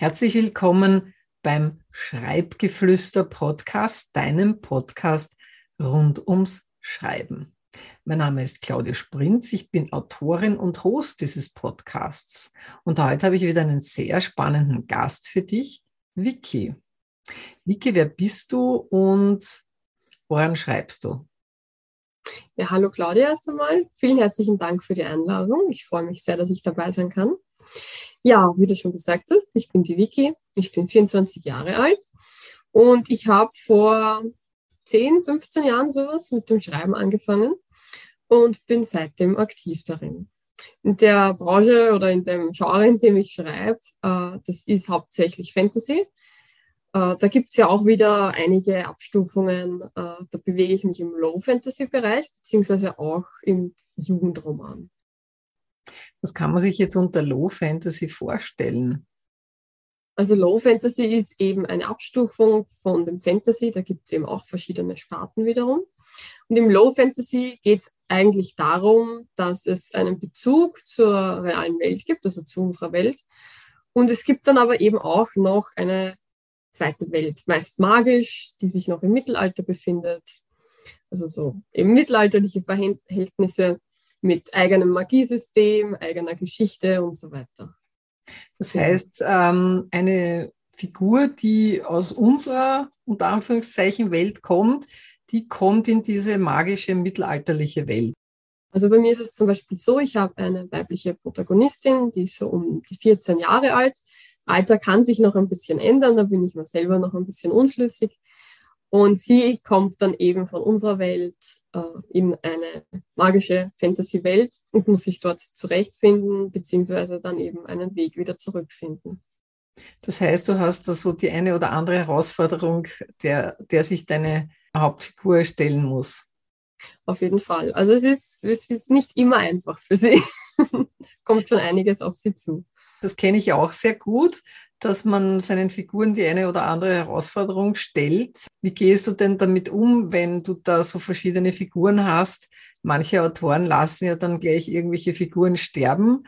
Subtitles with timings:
[0.00, 5.36] Herzlich willkommen beim Schreibgeflüster Podcast, deinem Podcast
[5.82, 7.56] rund ums Schreiben.
[8.04, 12.52] Mein Name ist Claudia Sprinz, ich bin Autorin und Host dieses Podcasts.
[12.84, 15.82] Und heute habe ich wieder einen sehr spannenden Gast für dich,
[16.14, 16.76] Vicky.
[17.64, 19.64] Vicky, wer bist du und
[20.28, 21.26] woran schreibst du?
[22.54, 23.88] Ja, hallo Claudia erst einmal.
[23.94, 25.68] Vielen herzlichen Dank für die Einladung.
[25.70, 27.34] Ich freue mich sehr, dass ich dabei sein kann.
[28.22, 32.00] Ja, wie du schon gesagt hast, ich bin die Vicky, ich bin 24 Jahre alt
[32.72, 34.22] und ich habe vor
[34.86, 37.54] 10, 15 Jahren sowas mit dem Schreiben angefangen
[38.28, 40.28] und bin seitdem aktiv darin.
[40.82, 45.52] In der Branche oder in dem Genre, in dem ich schreibe, äh, das ist hauptsächlich
[45.52, 46.06] Fantasy.
[46.92, 49.82] Äh, da gibt es ja auch wieder einige Abstufungen.
[49.82, 54.90] Äh, da bewege ich mich im Low-Fantasy-Bereich, beziehungsweise auch im Jugendroman.
[56.20, 59.06] Was kann man sich jetzt unter Low Fantasy vorstellen?
[60.16, 63.70] Also Low Fantasy ist eben eine Abstufung von dem Fantasy.
[63.70, 65.84] Da gibt es eben auch verschiedene Sparten wiederum.
[66.48, 72.04] Und im Low Fantasy geht es eigentlich darum, dass es einen Bezug zur realen Welt
[72.04, 73.20] gibt, also zu unserer Welt.
[73.92, 76.16] Und es gibt dann aber eben auch noch eine
[76.72, 80.24] zweite Welt, meist magisch, die sich noch im Mittelalter befindet.
[81.10, 83.80] Also so eben mittelalterliche Verhältnisse
[84.20, 87.74] mit eigenem Magiesystem, eigener Geschichte und so weiter.
[88.58, 94.86] Das heißt, ähm, eine Figur, die aus unserer, unter Anführungszeichen, Welt kommt,
[95.30, 98.14] die kommt in diese magische mittelalterliche Welt.
[98.70, 102.38] Also bei mir ist es zum Beispiel so, ich habe eine weibliche Protagonistin, die ist
[102.38, 103.98] so um die 14 Jahre alt.
[104.44, 107.50] Alter kann sich noch ein bisschen ändern, da bin ich mir selber noch ein bisschen
[107.50, 108.18] unschlüssig.
[108.90, 111.36] Und sie kommt dann eben von unserer Welt
[111.74, 112.86] äh, in eine
[113.16, 119.22] magische Fantasy-Welt und muss sich dort zurechtfinden, beziehungsweise dann eben einen Weg wieder zurückfinden.
[120.00, 122.88] Das heißt, du hast da so die eine oder andere Herausforderung,
[123.22, 126.32] der, der sich deine Hauptfigur stellen muss.
[127.04, 127.72] Auf jeden Fall.
[127.72, 130.22] Also es ist, es ist nicht immer einfach für sie.
[131.24, 132.64] Kommt schon einiges auf sie zu.
[133.00, 134.42] Das kenne ich auch sehr gut
[134.80, 138.46] dass man seinen Figuren die eine oder andere Herausforderung stellt.
[138.62, 142.48] Wie gehst du denn damit um, wenn du da so verschiedene Figuren hast?
[142.82, 146.24] Manche Autoren lassen ja dann gleich irgendwelche Figuren sterben.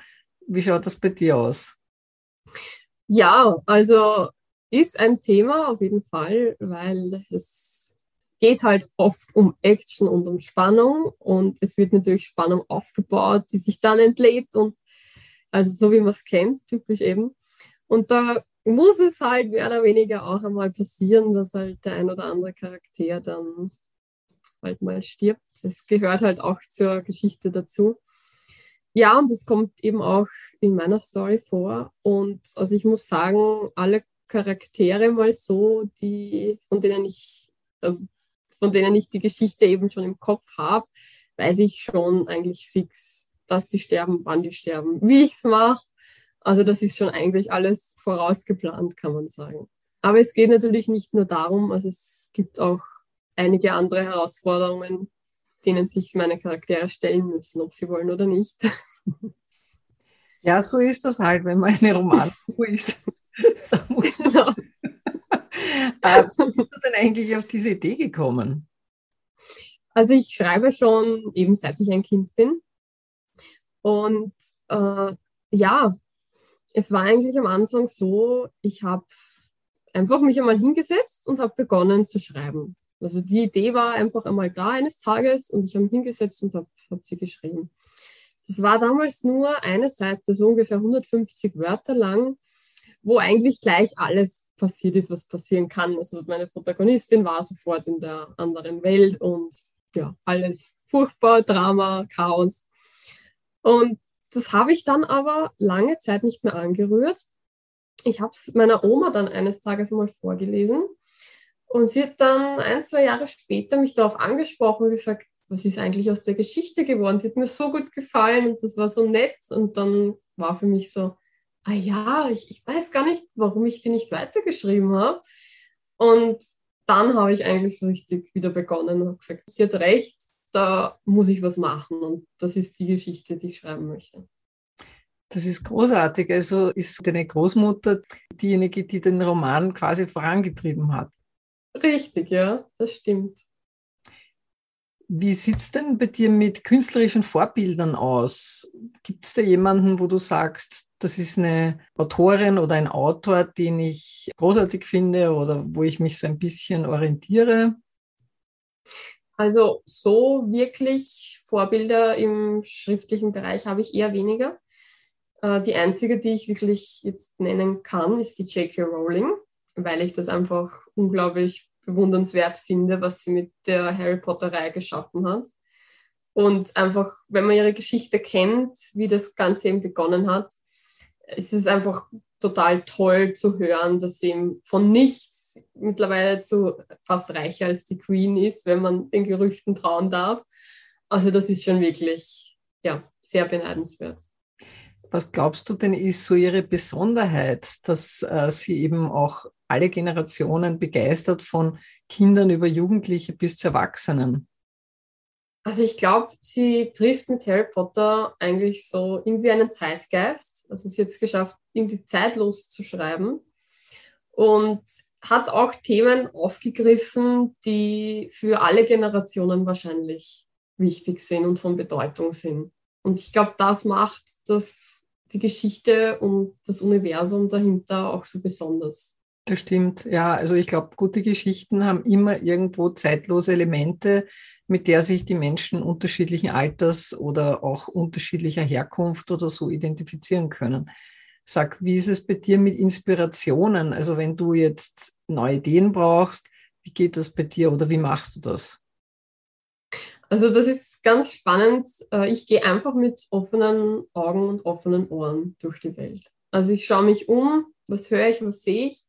[0.47, 1.77] Wie schaut das bei dir aus?
[3.06, 4.28] Ja, also
[4.71, 7.97] ist ein Thema auf jeden Fall, weil es
[8.41, 13.59] geht halt oft um Action und um Spannung und es wird natürlich Spannung aufgebaut, die
[13.59, 14.77] sich dann entlädt und
[15.50, 17.34] also so wie man es kennt, typisch eben.
[17.90, 22.08] Und da muss es halt mehr oder weniger auch einmal passieren, dass halt der ein
[22.08, 23.72] oder andere Charakter dann
[24.62, 25.42] halt mal stirbt.
[25.64, 27.96] Das gehört halt auch zur Geschichte dazu.
[28.92, 30.28] Ja, und das kommt eben auch
[30.60, 31.92] in meiner Story vor.
[32.02, 37.48] Und also ich muss sagen, alle Charaktere mal so, die, von denen ich,
[37.80, 38.04] also
[38.60, 40.86] von denen ich die Geschichte eben schon im Kopf habe,
[41.38, 45.89] weiß ich schon eigentlich fix, dass die sterben, wann die sterben, wie ich es mache
[46.40, 49.68] also das ist schon eigentlich alles vorausgeplant, kann man sagen.
[50.02, 52.80] Aber es geht natürlich nicht nur darum, also es gibt auch
[53.36, 55.10] einige andere Herausforderungen,
[55.66, 58.56] denen sich meine Charaktere stellen müssen, ob sie wollen oder nicht.
[60.42, 63.02] Ja, so ist das halt, wenn man eine Romanfigur ist.
[63.70, 64.48] da muss man genau.
[66.00, 68.66] äh, wie bist du denn eigentlich auf diese Idee gekommen?
[69.92, 72.62] Also ich schreibe schon eben seit ich ein Kind bin.
[73.82, 74.32] Und
[74.68, 75.14] äh,
[75.50, 75.94] ja,
[76.72, 79.04] es war eigentlich am Anfang so, ich habe
[79.92, 82.76] einfach mich einmal hingesetzt und habe begonnen zu schreiben.
[83.03, 86.54] Also die Idee war einfach einmal da eines Tages und ich habe mich hingesetzt und
[86.54, 87.70] habe hab sie geschrieben.
[88.47, 92.36] Das war damals nur eine Seite, so ungefähr 150 Wörter lang,
[93.02, 95.96] wo eigentlich gleich alles passiert ist, was passieren kann.
[95.96, 99.55] Also meine Protagonistin war sofort in der anderen Welt und
[99.94, 102.67] ja, alles furchtbar, Drama, Chaos.
[103.62, 103.99] Und
[104.31, 107.21] das habe ich dann aber lange Zeit nicht mehr angerührt.
[108.05, 110.85] Ich habe es meiner Oma dann eines Tages mal vorgelesen
[111.67, 115.79] und sie hat dann ein, zwei Jahre später mich darauf angesprochen und gesagt, was ist
[115.79, 117.21] eigentlich aus der Geschichte geworden?
[117.21, 119.37] Sie hat mir so gut gefallen und das war so nett.
[119.50, 121.17] Und dann war für mich so,
[121.65, 125.21] ah ja, ich, ich weiß gar nicht, warum ich die nicht weitergeschrieben habe.
[125.97, 126.43] Und
[126.87, 130.19] dann habe ich eigentlich so richtig wieder begonnen und gesagt, sie hat recht,
[130.55, 131.99] da muss ich was machen.
[132.00, 134.29] Und das ist die Geschichte, die ich schreiben möchte.
[135.29, 136.31] Das ist großartig.
[136.32, 138.00] Also ist deine Großmutter
[138.32, 141.11] diejenige, die den Roman quasi vorangetrieben hat.
[141.81, 143.38] Richtig, ja, das stimmt.
[145.12, 148.70] Wie sieht es denn bei dir mit künstlerischen Vorbildern aus?
[149.03, 153.81] Gibt es da jemanden, wo du sagst, das ist eine Autorin oder ein Autor, den
[153.81, 157.75] ich großartig finde oder wo ich mich so ein bisschen orientiere?
[159.40, 164.58] Also so wirklich Vorbilder im schriftlichen Bereich habe ich eher weniger.
[165.40, 168.82] Äh, die einzige, die ich wirklich jetzt nennen kann, ist die J.K.
[168.82, 169.32] Rowling,
[169.76, 175.48] weil ich das einfach unglaublich bewundernswert finde, was sie mit der Harry Potter-Reihe geschaffen hat.
[176.34, 180.52] Und einfach, wenn man ihre Geschichte kennt, wie das Ganze eben begonnen hat,
[181.34, 182.10] ist es einfach
[182.40, 185.30] total toll zu hören, dass sie eben von nichts
[185.74, 190.42] mittlerweile zu fast reicher als die Queen ist, wenn man den Gerüchten trauen darf.
[191.08, 194.20] Also das ist schon wirklich ja, sehr beneidenswert.
[195.10, 200.78] Was glaubst du denn ist so ihre Besonderheit, dass äh, sie eben auch alle Generationen
[200.78, 201.78] begeistert von
[202.08, 204.46] Kindern über Jugendliche bis zu Erwachsenen?
[205.62, 210.66] Also ich glaube, sie trifft mit Harry Potter eigentlich so irgendwie einen Zeitgeist.
[210.70, 213.40] Also sie hat es geschafft, irgendwie zeitlos zu schreiben
[214.30, 214.82] und
[215.22, 220.46] hat auch Themen aufgegriffen, die für alle Generationen wahrscheinlich
[220.78, 222.72] wichtig sind und von Bedeutung sind.
[223.02, 229.17] Und ich glaube, das macht das die Geschichte und das Universum dahinter auch so besonders.
[229.44, 230.34] Das stimmt, ja.
[230.34, 234.26] Also ich glaube, gute Geschichten haben immer irgendwo zeitlose Elemente,
[234.67, 240.90] mit der sich die Menschen unterschiedlichen Alters oder auch unterschiedlicher Herkunft oder so identifizieren können.
[241.52, 243.93] Sag, wie ist es bei dir mit Inspirationen?
[243.93, 246.47] Also wenn du jetzt neue Ideen brauchst,
[246.85, 248.79] wie geht das bei dir oder wie machst du das?
[250.29, 251.88] Also das ist ganz spannend.
[252.12, 256.25] Äh, ich gehe einfach mit offenen Augen und offenen Ohren durch die Welt.
[256.52, 259.03] Also ich schaue mich um, was höre ich, was sehe ich.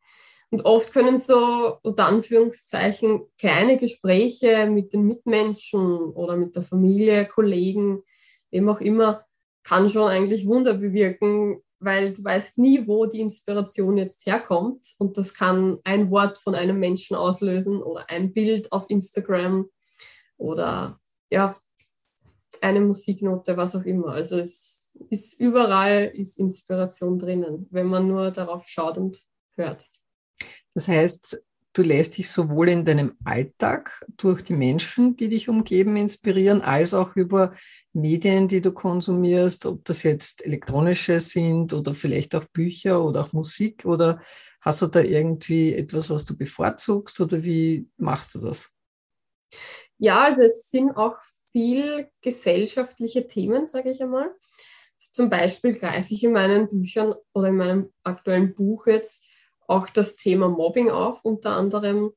[0.49, 7.27] Und oft können so unter Anführungszeichen kleine Gespräche mit den Mitmenschen oder mit der Familie,
[7.27, 8.01] Kollegen,
[8.49, 9.27] wem auch immer,
[9.61, 14.85] kann schon eigentlich Wunder bewirken, weil du weißt nie, wo die Inspiration jetzt herkommt.
[14.99, 19.67] Und das kann ein Wort von einem Menschen auslösen oder ein Bild auf Instagram
[20.37, 20.99] oder
[21.29, 21.57] ja,
[22.61, 24.09] eine Musiknote, was auch immer.
[24.09, 29.19] Also es ist überall ist Inspiration drinnen, wenn man nur darauf schaut und
[29.55, 29.89] hört.
[30.73, 31.43] Das heißt,
[31.73, 36.93] du lässt dich sowohl in deinem Alltag durch die Menschen, die dich umgeben, inspirieren, als
[36.93, 37.53] auch über
[37.93, 43.33] Medien, die du konsumierst, ob das jetzt elektronische sind oder vielleicht auch Bücher oder auch
[43.33, 44.21] Musik oder
[44.61, 48.69] hast du da irgendwie etwas, was du bevorzugst oder wie machst du das?
[49.97, 51.17] Ja, also es sind auch
[51.51, 54.31] viel gesellschaftliche Themen, sage ich einmal.
[54.97, 59.25] Zum Beispiel greife ich in meinen Büchern oder in meinem aktuellen Buch jetzt
[59.71, 62.13] auch das Thema Mobbing auf, unter anderem,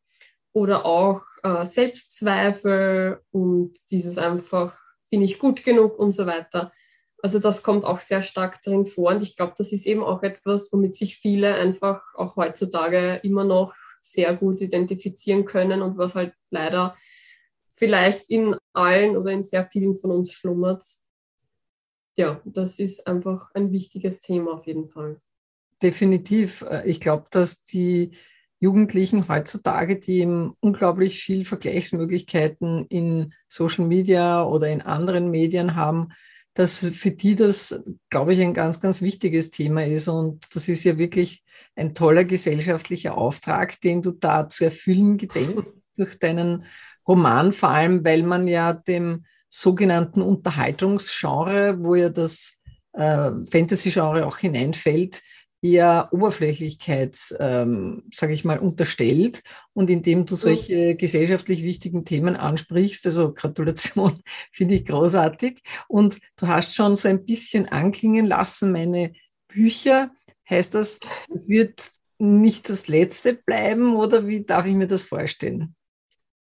[0.52, 4.78] oder auch äh, Selbstzweifel und dieses einfach,
[5.10, 6.72] bin ich gut genug und so weiter.
[7.22, 10.22] Also das kommt auch sehr stark drin vor und ich glaube, das ist eben auch
[10.22, 16.14] etwas, womit sich viele einfach auch heutzutage immer noch sehr gut identifizieren können und was
[16.14, 16.94] halt leider
[17.72, 20.84] vielleicht in allen oder in sehr vielen von uns schlummert.
[22.16, 25.20] Ja, das ist einfach ein wichtiges Thema auf jeden Fall.
[25.84, 26.62] Definitiv.
[26.62, 28.12] Äh, ich glaube, dass die
[28.58, 30.26] Jugendlichen heutzutage, die
[30.60, 36.08] unglaublich viel Vergleichsmöglichkeiten in Social Media oder in anderen Medien haben,
[36.54, 40.08] dass für die das, glaube ich, ein ganz, ganz wichtiges Thema ist.
[40.08, 41.44] Und das ist ja wirklich
[41.76, 46.64] ein toller gesellschaftlicher Auftrag, den du da zu erfüllen gedenkst durch deinen
[47.06, 52.62] Roman, vor allem weil man ja dem sogenannten Unterhaltungsgenre, wo ja das
[52.94, 55.20] äh, Fantasy-Genre auch hineinfällt,
[55.64, 59.42] eher Oberflächlichkeit, ähm, sage ich mal, unterstellt.
[59.72, 64.12] Und indem du solche gesellschaftlich wichtigen Themen ansprichst, also Gratulation,
[64.52, 65.62] finde ich großartig.
[65.88, 69.14] Und du hast schon so ein bisschen anklingen lassen, meine
[69.48, 70.10] Bücher.
[70.48, 71.00] Heißt das,
[71.32, 75.74] es wird nicht das letzte bleiben oder wie darf ich mir das vorstellen?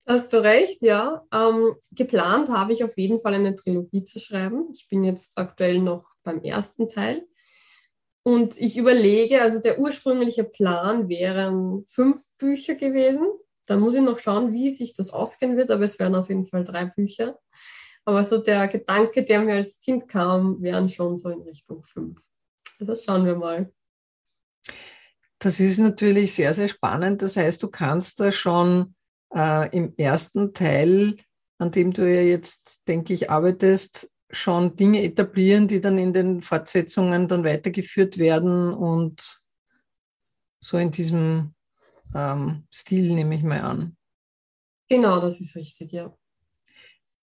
[0.07, 1.25] Hast du recht, ja.
[1.35, 4.69] Ähm, geplant habe ich auf jeden Fall eine Trilogie zu schreiben.
[4.73, 7.27] Ich bin jetzt aktuell noch beim ersten Teil.
[8.23, 13.27] Und ich überlege, also der ursprüngliche Plan wären fünf Bücher gewesen.
[13.67, 16.45] Da muss ich noch schauen, wie sich das ausgehen wird, aber es wären auf jeden
[16.45, 17.39] Fall drei Bücher.
[18.05, 22.21] Aber so der Gedanke, der mir als Kind kam, wären schon so in Richtung fünf.
[22.79, 23.73] Das also schauen wir mal.
[25.39, 27.23] Das ist natürlich sehr, sehr spannend.
[27.23, 28.95] Das heißt, du kannst da schon
[29.35, 31.17] äh, im ersten Teil,
[31.59, 36.41] an dem du ja jetzt, denke ich, arbeitest, schon Dinge etablieren, die dann in den
[36.41, 39.41] Fortsetzungen dann weitergeführt werden und
[40.61, 41.55] so in diesem
[42.15, 43.97] ähm, Stil nehme ich mal an.
[44.89, 46.15] Genau, das ist richtig, ja.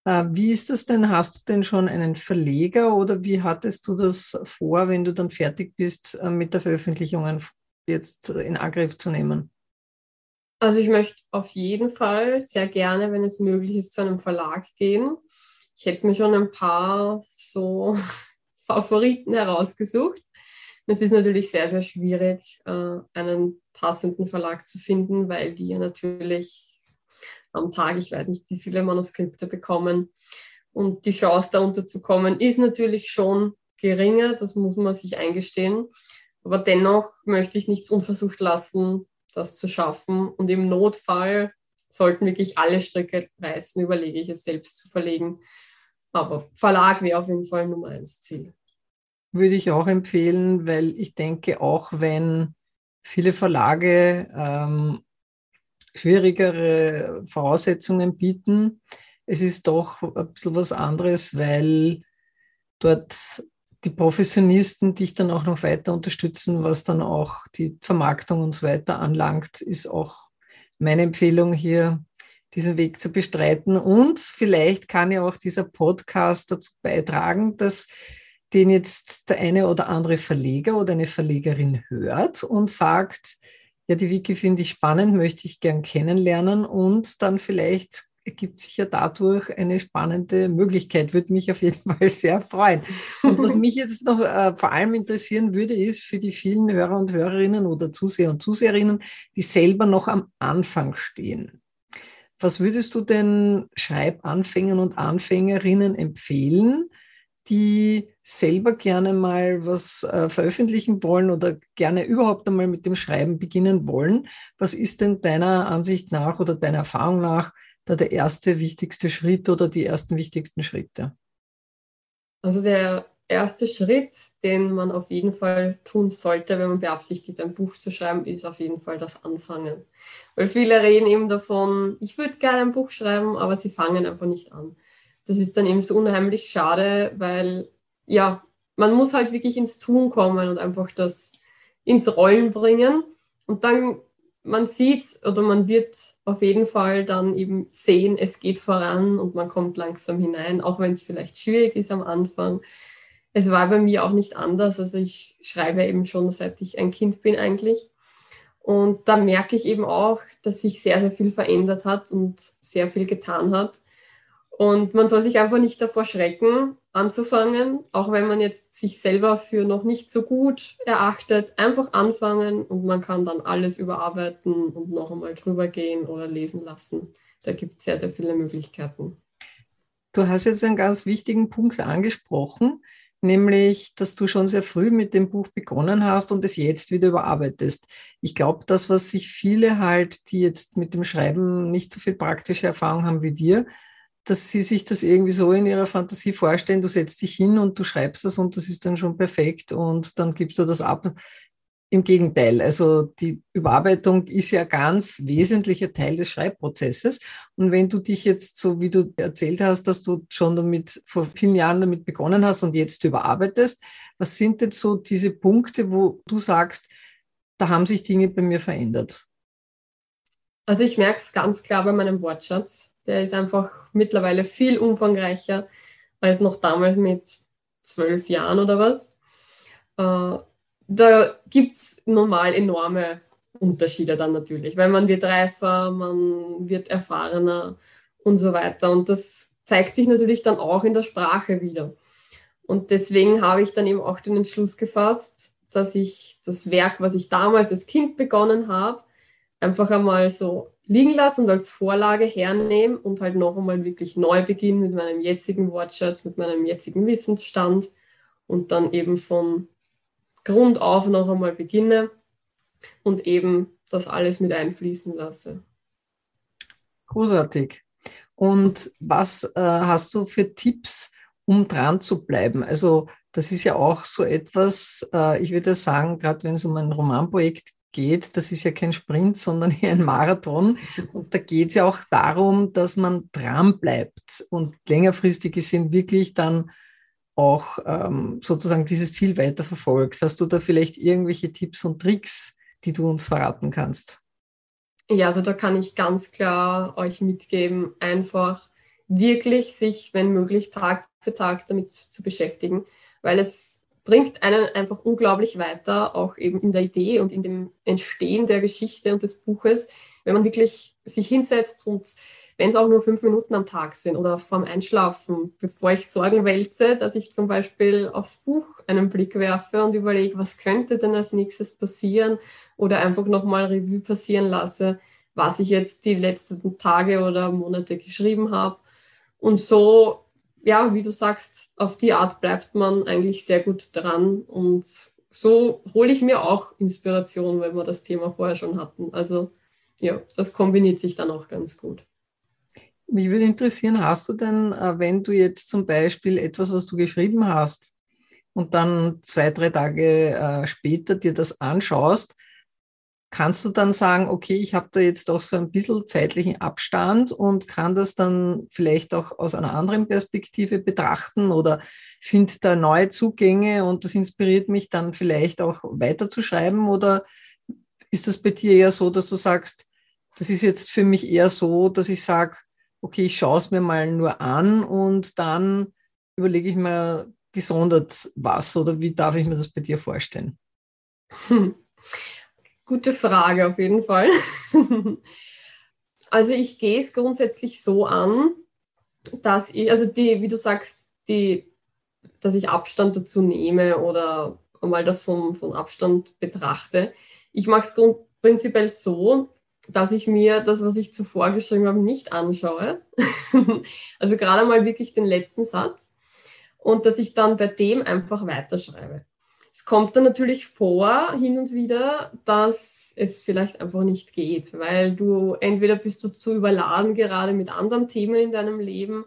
[0.05, 1.09] Äh, wie ist das denn?
[1.09, 5.31] Hast du denn schon einen Verleger oder wie hattest du das vor, wenn du dann
[5.31, 7.41] fertig bist äh, mit der Veröffentlichung
[7.87, 9.51] jetzt in Angriff zu nehmen?
[10.59, 14.65] Also ich möchte auf jeden Fall sehr gerne, wenn es möglich ist, zu einem Verlag
[14.75, 15.17] gehen.
[15.77, 17.95] Ich hätte mir schon ein paar so
[18.55, 20.23] Favoriten herausgesucht.
[20.87, 25.77] Es ist natürlich sehr, sehr schwierig, äh, einen passenden Verlag zu finden, weil die ja
[25.77, 26.79] natürlich
[27.51, 30.11] am Tag, ich weiß nicht, wie viele Manuskripte bekommen.
[30.71, 35.87] Und die Chance, da unterzukommen, ist natürlich schon geringer, das muss man sich eingestehen.
[36.43, 40.29] Aber dennoch möchte ich nichts unversucht lassen, das zu schaffen.
[40.29, 41.53] Und im Notfall
[41.89, 45.39] sollten wirklich alle Stricke reißen, überlege ich es selbst zu verlegen.
[46.11, 48.53] Aber Verlag wäre auf jeden Fall Nummer eins Ziel
[49.31, 52.55] würde ich auch empfehlen, weil ich denke, auch wenn
[53.03, 55.01] viele Verlage ähm,
[55.95, 58.81] schwierigere Voraussetzungen bieten,
[59.25, 62.01] es ist doch ein bisschen was anderes, weil
[62.79, 63.15] dort
[63.83, 68.65] die Professionisten dich dann auch noch weiter unterstützen, was dann auch die Vermarktung und so
[68.65, 70.26] weiter anlangt, ist auch
[70.79, 72.03] meine Empfehlung hier,
[72.53, 73.77] diesen Weg zu bestreiten.
[73.77, 77.87] Und vielleicht kann ja auch dieser Podcast dazu beitragen, dass
[78.53, 83.37] den jetzt der eine oder andere Verleger oder eine Verlegerin hört und sagt,
[83.87, 88.77] ja, die Wiki finde ich spannend, möchte ich gern kennenlernen und dann vielleicht ergibt sich
[88.77, 92.81] ja dadurch eine spannende Möglichkeit, würde mich auf jeden Fall sehr freuen.
[93.23, 96.97] Und was mich jetzt noch äh, vor allem interessieren würde, ist für die vielen Hörer
[96.97, 99.01] und Hörerinnen oder Zuseher und Zuseherinnen,
[99.35, 101.61] die selber noch am Anfang stehen.
[102.39, 106.89] Was würdest du denn Schreibanfängern und Anfängerinnen empfehlen,
[107.49, 113.39] die selber gerne mal was äh, veröffentlichen wollen oder gerne überhaupt einmal mit dem Schreiben
[113.39, 114.27] beginnen wollen.
[114.57, 117.53] Was ist denn deiner Ansicht nach oder deiner Erfahrung nach
[117.89, 121.15] da der erste wichtigste Schritt oder die ersten wichtigsten Schritte?
[122.41, 124.13] Also der erste Schritt,
[124.43, 128.45] den man auf jeden Fall tun sollte, wenn man beabsichtigt, ein Buch zu schreiben, ist
[128.45, 129.83] auf jeden Fall das Anfangen.
[130.35, 134.27] Weil viele reden eben davon, ich würde gerne ein Buch schreiben, aber sie fangen einfach
[134.27, 134.75] nicht an
[135.27, 137.69] das ist dann eben so unheimlich schade, weil
[138.05, 138.43] ja,
[138.77, 141.33] man muss halt wirklich ins Tun kommen und einfach das
[141.83, 143.03] ins Rollen bringen.
[143.45, 143.99] Und dann,
[144.47, 149.35] man sieht oder man wird auf jeden Fall dann eben sehen, es geht voran und
[149.35, 152.61] man kommt langsam hinein, auch wenn es vielleicht schwierig ist am Anfang.
[153.33, 154.79] Es war bei mir auch nicht anders.
[154.79, 157.89] Also ich schreibe eben schon seit ich ein Kind bin eigentlich.
[158.59, 162.87] Und da merke ich eben auch, dass sich sehr, sehr viel verändert hat und sehr
[162.87, 163.79] viel getan hat.
[164.57, 169.37] Und man soll sich einfach nicht davor schrecken, anzufangen, auch wenn man jetzt sich selber
[169.37, 174.89] für noch nicht so gut erachtet, einfach anfangen und man kann dann alles überarbeiten und
[174.89, 177.13] noch einmal drüber gehen oder lesen lassen.
[177.43, 179.17] Da gibt es sehr, sehr viele Möglichkeiten.
[180.11, 182.83] Du hast jetzt einen ganz wichtigen Punkt angesprochen,
[183.21, 187.09] nämlich, dass du schon sehr früh mit dem Buch begonnen hast und es jetzt wieder
[187.09, 187.85] überarbeitest.
[188.21, 192.13] Ich glaube, das, was sich viele halt, die jetzt mit dem Schreiben nicht so viel
[192.13, 193.67] praktische Erfahrung haben wie wir,
[194.29, 197.79] dass sie sich das irgendwie so in ihrer Fantasie vorstellen, du setzt dich hin und
[197.79, 201.15] du schreibst das und das ist dann schon perfekt und dann gibst du das ab.
[201.89, 207.21] Im Gegenteil, also die Überarbeitung ist ja ganz wesentlicher Teil des Schreibprozesses.
[207.55, 211.29] Und wenn du dich jetzt, so wie du erzählt hast, dass du schon damit vor
[211.33, 213.81] vielen Jahren damit begonnen hast und jetzt überarbeitest,
[214.17, 216.89] was sind denn so diese Punkte, wo du sagst,
[217.57, 219.25] da haben sich Dinge bei mir verändert?
[220.65, 222.91] Also ich merke es ganz klar bei meinem Wortschatz.
[223.07, 225.67] Der ist einfach mittlerweile viel umfangreicher
[226.19, 227.23] als noch damals mit
[227.81, 229.09] zwölf Jahren oder was.
[229.97, 230.43] Äh,
[230.89, 233.21] da gibt es normal enorme
[233.59, 237.77] Unterschiede dann natürlich, weil man wird reifer, man wird erfahrener
[238.23, 238.91] und so weiter.
[238.91, 241.93] Und das zeigt sich natürlich dann auch in der Sprache wieder.
[242.63, 247.15] Und deswegen habe ich dann eben auch den Entschluss gefasst, dass ich das Werk, was
[247.15, 249.01] ich damals als Kind begonnen habe,
[249.59, 254.43] einfach einmal so liegen lasse und als Vorlage hernehme und halt noch einmal wirklich neu
[254.43, 257.89] beginne mit meinem jetzigen Wortschatz, mit meinem jetzigen Wissensstand
[258.47, 259.67] und dann eben von
[260.43, 262.09] Grund auf noch einmal beginne
[263.03, 265.63] und eben das alles mit einfließen lasse.
[267.07, 267.83] Großartig.
[268.35, 271.11] Und was äh, hast du für Tipps,
[271.45, 272.63] um dran zu bleiben?
[272.63, 276.75] Also das ist ja auch so etwas, äh, ich würde sagen, gerade wenn es um
[276.77, 280.77] ein Romanprojekt geht, das ist ja kein Sprint, sondern hier ein Marathon.
[281.11, 286.35] Und da geht es ja auch darum, dass man dran bleibt und längerfristig gesehen wirklich
[286.35, 286.71] dann
[287.35, 290.21] auch ähm, sozusagen dieses Ziel weiterverfolgt.
[290.21, 294.21] Hast du da vielleicht irgendwelche Tipps und Tricks, die du uns verraten kannst?
[295.09, 298.69] Ja, also da kann ich ganz klar euch mitgeben, einfach
[299.07, 302.85] wirklich sich, wenn möglich, Tag für Tag damit zu beschäftigen,
[303.21, 303.76] weil es
[304.07, 308.61] bringt einen einfach unglaublich weiter, auch eben in der Idee und in dem Entstehen der
[308.61, 309.89] Geschichte und des Buches,
[310.23, 312.07] wenn man wirklich sich hinsetzt und
[312.57, 316.45] wenn es auch nur fünf Minuten am Tag sind oder vorm Einschlafen, bevor ich Sorgen
[316.45, 321.13] wälze, dass ich zum Beispiel aufs Buch einen Blick werfe und überlege, was könnte denn
[321.13, 322.39] als nächstes passieren
[322.77, 325.01] oder einfach nochmal Revue passieren lasse,
[325.35, 328.77] was ich jetzt die letzten Tage oder Monate geschrieben habe.
[329.37, 330.23] Und so,
[330.63, 334.85] ja, wie du sagst, auf die Art bleibt man eigentlich sehr gut dran und
[335.29, 339.13] so hole ich mir auch Inspiration, wenn wir das Thema vorher schon hatten.
[339.13, 339.51] Also
[339.99, 342.03] ja, das kombiniert sich dann auch ganz gut.
[343.07, 346.97] Mich würde interessieren, hast du denn, äh, wenn du jetzt zum Beispiel etwas, was du
[346.97, 347.93] geschrieben hast,
[348.57, 352.35] und dann zwei, drei Tage äh, später dir das anschaust,
[353.29, 357.31] kannst du dann sagen, okay, ich habe da jetzt auch so ein bisschen zeitlichen Abstand
[357.31, 361.81] und kann das dann vielleicht auch aus einer anderen Perspektive betrachten oder
[362.21, 367.25] finde da neue Zugänge und das inspiriert mich dann vielleicht auch weiterzuschreiben oder
[368.11, 369.85] ist das bei dir eher so, dass du sagst,
[370.37, 372.55] das ist jetzt für mich eher so, dass ich sage,
[373.01, 375.93] okay, ich schaue es mir mal nur an und dann
[376.37, 380.57] überlege ich mir gesondert was oder wie darf ich mir das bei dir vorstellen?
[381.47, 381.75] Hm.
[382.87, 384.29] Gute Frage auf jeden Fall.
[386.31, 388.55] also ich gehe es grundsätzlich so an,
[389.43, 391.69] dass ich, also die, wie du sagst, die,
[392.39, 397.13] dass ich Abstand dazu nehme oder mal das vom, vom Abstand betrachte.
[397.51, 399.49] Ich mache es prinzipiell so,
[399.89, 403.01] dass ich mir das, was ich zuvor geschrieben habe, nicht anschaue.
[404.19, 406.15] also gerade mal wirklich den letzten Satz.
[406.77, 409.25] Und dass ich dann bei dem einfach weiterschreibe.
[409.87, 415.53] Kommt dann natürlich vor, hin und wieder, dass es vielleicht einfach nicht geht, weil du
[415.61, 419.23] entweder bist du zu überladen gerade mit anderen Themen in deinem Leben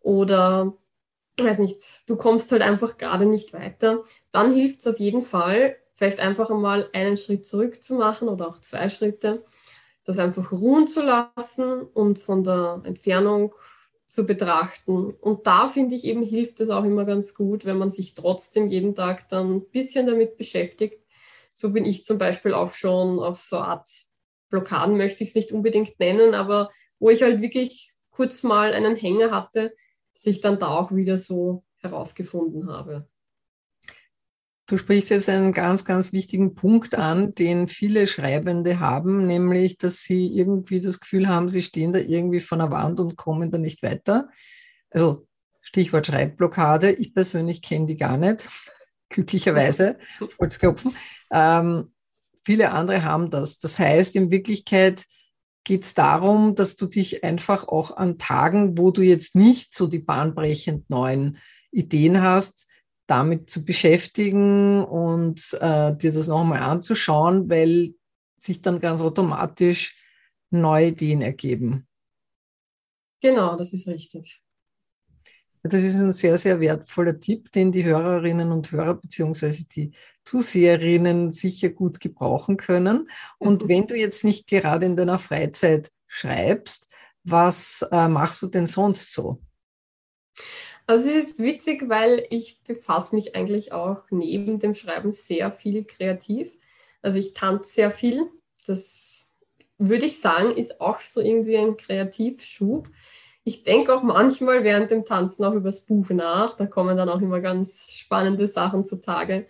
[0.00, 0.76] oder
[1.36, 4.04] weiß nicht, du kommst halt einfach gerade nicht weiter.
[4.30, 8.46] Dann hilft es auf jeden Fall, vielleicht einfach einmal einen Schritt zurück zu machen oder
[8.46, 9.44] auch zwei Schritte
[10.04, 13.52] das einfach ruhen zu lassen und von der Entfernung
[14.08, 15.10] zu betrachten.
[15.12, 18.66] Und da finde ich eben hilft es auch immer ganz gut, wenn man sich trotzdem
[18.66, 21.04] jeden Tag dann ein bisschen damit beschäftigt.
[21.54, 23.88] So bin ich zum Beispiel auch schon auf so Art
[24.48, 28.96] Blockaden, möchte ich es nicht unbedingt nennen, aber wo ich halt wirklich kurz mal einen
[28.96, 29.74] Hänger hatte,
[30.14, 33.08] dass ich dann da auch wieder so herausgefunden habe.
[34.68, 40.02] Du sprichst jetzt einen ganz, ganz wichtigen Punkt an, den viele Schreibende haben, nämlich, dass
[40.02, 43.56] sie irgendwie das Gefühl haben, sie stehen da irgendwie von der Wand und kommen da
[43.56, 44.28] nicht weiter.
[44.90, 45.26] Also
[45.62, 46.92] Stichwort Schreibblockade.
[46.92, 48.46] Ich persönlich kenne die gar nicht,
[49.08, 49.96] glücklicherweise,
[50.38, 50.94] Holzklopfen.
[51.32, 51.92] Ähm,
[52.44, 53.58] viele andere haben das.
[53.58, 55.06] Das heißt, in Wirklichkeit
[55.64, 59.86] geht es darum, dass du dich einfach auch an Tagen, wo du jetzt nicht so
[59.86, 61.38] die bahnbrechend neuen
[61.70, 62.68] Ideen hast,
[63.08, 67.94] damit zu beschäftigen und äh, dir das nochmal anzuschauen, weil
[68.40, 69.96] sich dann ganz automatisch
[70.50, 71.88] neue Ideen ergeben.
[73.20, 74.40] Genau, das ist richtig.
[75.62, 79.64] Das ist ein sehr, sehr wertvoller Tipp, den die Hörerinnen und Hörer bzw.
[79.74, 79.92] die
[80.24, 83.10] Zuseherinnen sicher gut gebrauchen können.
[83.38, 86.88] Und wenn du jetzt nicht gerade in deiner Freizeit schreibst,
[87.24, 89.40] was äh, machst du denn sonst so?
[90.88, 95.84] Also es ist witzig, weil ich befasse mich eigentlich auch neben dem Schreiben sehr viel
[95.84, 96.56] kreativ.
[97.02, 98.26] Also ich tanze sehr viel.
[98.66, 99.28] Das
[99.76, 102.88] würde ich sagen, ist auch so irgendwie ein Kreativschub.
[103.44, 106.56] Ich denke auch manchmal während dem Tanzen auch über das Buch nach.
[106.56, 109.46] Da kommen dann auch immer ganz spannende Sachen zutage.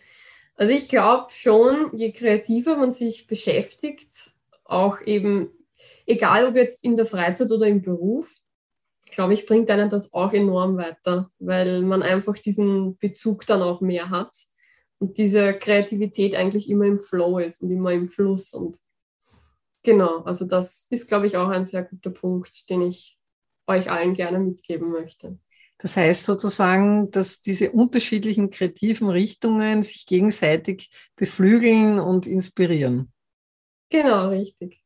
[0.57, 4.11] Also ich glaube schon, je kreativer man sich beschäftigt,
[4.65, 5.53] auch eben,
[6.05, 8.41] egal ob jetzt in der Freizeit oder im Beruf,
[9.19, 13.81] glaube ich, bringt einen das auch enorm weiter, weil man einfach diesen Bezug dann auch
[13.81, 14.31] mehr hat
[14.99, 18.55] und diese Kreativität eigentlich immer im Flow ist und immer im Fluss.
[18.55, 18.79] Und
[19.83, 23.19] genau, also das ist, glaube ich, auch ein sehr guter Punkt, den ich
[23.67, 25.37] euch allen gerne mitgeben möchte.
[25.79, 33.13] Das heißt sozusagen, dass diese unterschiedlichen kreativen Richtungen sich gegenseitig beflügeln und inspirieren.
[33.91, 34.85] Genau, richtig.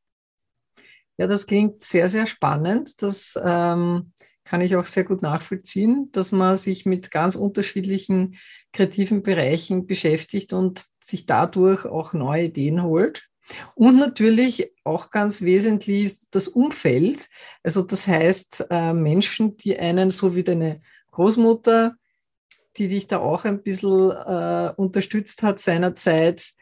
[1.23, 3.01] Ja, das klingt sehr, sehr spannend.
[3.01, 8.39] Das ähm, kann ich auch sehr gut nachvollziehen, dass man sich mit ganz unterschiedlichen
[8.73, 13.29] kreativen Bereichen beschäftigt und sich dadurch auch neue Ideen holt.
[13.77, 17.29] Und natürlich auch ganz wesentlich ist das Umfeld.
[17.63, 20.81] Also das heißt, äh, Menschen, die einen, so wie deine
[21.13, 21.95] Großmutter,
[22.79, 26.53] die dich da auch ein bisschen äh, unterstützt hat seinerzeit,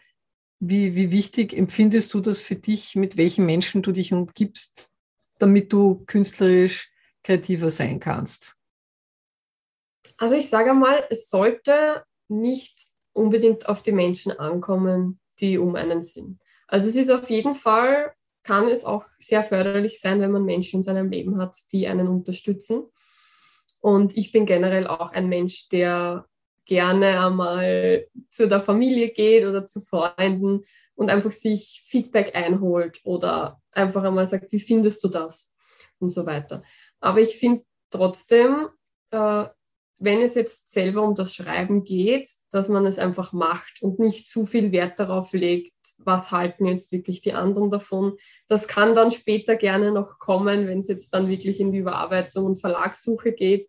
[0.61, 4.91] wie, wie wichtig empfindest du das für dich, mit welchen Menschen du dich umgibst,
[5.39, 6.91] damit du künstlerisch
[7.25, 8.57] kreativer sein kannst?
[10.19, 12.79] Also ich sage mal, es sollte nicht
[13.13, 16.39] unbedingt auf die Menschen ankommen, die um einen sind.
[16.69, 20.77] Also es ist auf jeden Fall, kann es auch sehr förderlich sein, wenn man Menschen
[20.77, 22.85] in seinem Leben hat, die einen unterstützen.
[23.81, 26.27] Und ich bin generell auch ein Mensch, der
[26.67, 33.61] gerne einmal zu der Familie geht oder zu Freunden und einfach sich Feedback einholt oder
[33.73, 35.53] einfach einmal sagt, wie findest du das
[35.99, 36.63] und so weiter.
[37.01, 38.69] Aber ich finde trotzdem,
[39.11, 39.45] äh,
[40.01, 44.29] wenn es jetzt selber um das Schreiben geht, dass man es einfach macht und nicht
[44.29, 48.17] zu viel Wert darauf legt, was halten jetzt wirklich die anderen davon.
[48.49, 52.47] Das kann dann später gerne noch kommen, wenn es jetzt dann wirklich in die Überarbeitung
[52.47, 53.67] und Verlagssuche geht.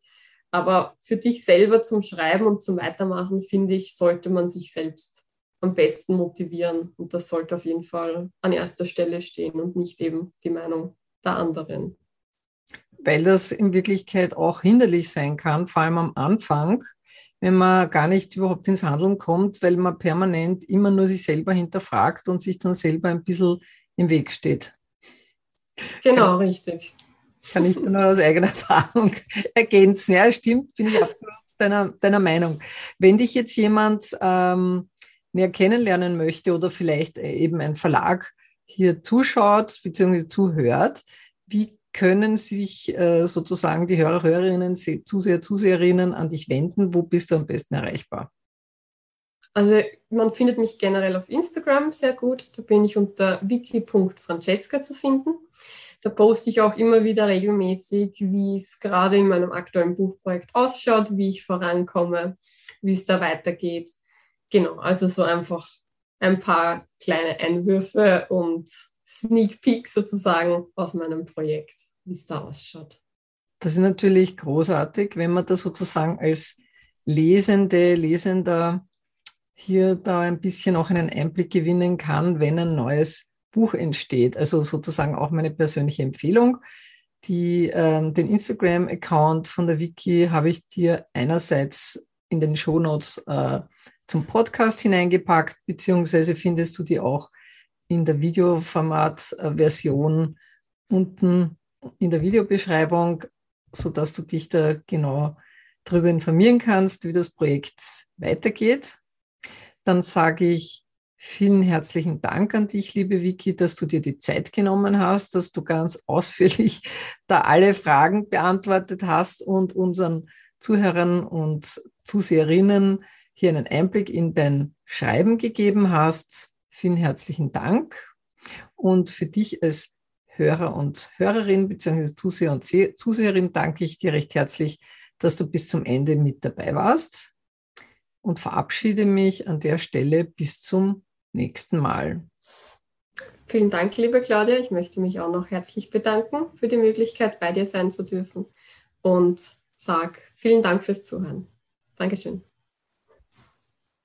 [0.51, 5.23] Aber für dich selber zum Schreiben und zum Weitermachen, finde ich, sollte man sich selbst
[5.61, 6.93] am besten motivieren.
[6.97, 10.97] Und das sollte auf jeden Fall an erster Stelle stehen und nicht eben die Meinung
[11.23, 11.97] der anderen.
[13.03, 16.83] Weil das in Wirklichkeit auch hinderlich sein kann, vor allem am Anfang,
[17.39, 21.53] wenn man gar nicht überhaupt ins Handeln kommt, weil man permanent immer nur sich selber
[21.53, 23.59] hinterfragt und sich dann selber ein bisschen
[23.95, 24.73] im Weg steht.
[26.03, 26.95] Genau, richtig.
[27.51, 29.15] Kann ich nur aus eigener Erfahrung
[29.55, 30.13] ergänzen.
[30.13, 32.61] Ja, stimmt, bin ich absolut deiner, deiner Meinung.
[32.97, 34.89] Wenn dich jetzt jemand ähm,
[35.33, 38.33] näher kennenlernen möchte oder vielleicht äh, eben ein Verlag
[38.65, 40.27] hier zuschaut bzw.
[40.27, 41.03] zuhört,
[41.45, 46.93] wie können sich äh, sozusagen die Hörer, Hörerinnen, Zuseher, Zuseherinnen an dich wenden?
[46.93, 48.31] Wo bist du am besten erreichbar?
[49.53, 52.49] Also man findet mich generell auf Instagram sehr gut.
[52.55, 55.31] Da bin ich unter wiki.francesca zu finden.
[56.01, 61.15] Da poste ich auch immer wieder regelmäßig, wie es gerade in meinem aktuellen Buchprojekt ausschaut,
[61.15, 62.37] wie ich vorankomme,
[62.81, 63.91] wie es da weitergeht.
[64.49, 65.67] Genau, also so einfach
[66.19, 68.69] ein paar kleine Einwürfe und
[69.07, 72.99] Sneak Peek sozusagen aus meinem Projekt, wie es da ausschaut.
[73.59, 76.59] Das ist natürlich großartig, wenn man da sozusagen als
[77.05, 78.87] Lesende, Lesender
[79.53, 84.37] hier da ein bisschen auch einen Einblick gewinnen kann, wenn ein neues Buch entsteht.
[84.37, 86.59] Also sozusagen auch meine persönliche Empfehlung.
[87.25, 93.61] Die, ähm, den Instagram-Account von der Wiki habe ich dir einerseits in den Shownotes äh,
[94.07, 97.29] zum Podcast hineingepackt, beziehungsweise findest du die auch
[97.87, 100.39] in der Videoformat-Version
[100.89, 101.57] unten
[101.99, 103.23] in der Videobeschreibung,
[103.71, 105.37] sodass du dich da genau
[105.83, 108.97] darüber informieren kannst, wie das Projekt weitergeht.
[109.83, 110.83] Dann sage ich
[111.23, 115.51] vielen herzlichen Dank an dich, liebe Vicky, dass du dir die Zeit genommen hast, dass
[115.51, 116.81] du ganz ausführlich
[117.27, 124.73] da alle Fragen beantwortet hast und unseren Zuhörern und Zuseherinnen hier einen Einblick in dein
[124.83, 126.55] Schreiben gegeben hast.
[126.71, 127.95] Vielen herzlichen Dank.
[128.75, 132.15] Und für dich als Hörer und Hörerin bzw.
[132.15, 134.79] Zuseher und Zuseherin danke ich dir recht herzlich,
[135.19, 137.35] dass du bis zum Ende mit dabei warst
[138.21, 141.03] und verabschiede mich an der Stelle bis zum
[141.33, 142.21] nächsten Mal.
[143.45, 144.57] Vielen Dank, liebe Claudia.
[144.57, 148.45] Ich möchte mich auch noch herzlich bedanken für die Möglichkeit, bei dir sein zu dürfen
[149.01, 149.41] und
[149.75, 151.47] sage vielen Dank fürs Zuhören.
[151.95, 152.43] Dankeschön.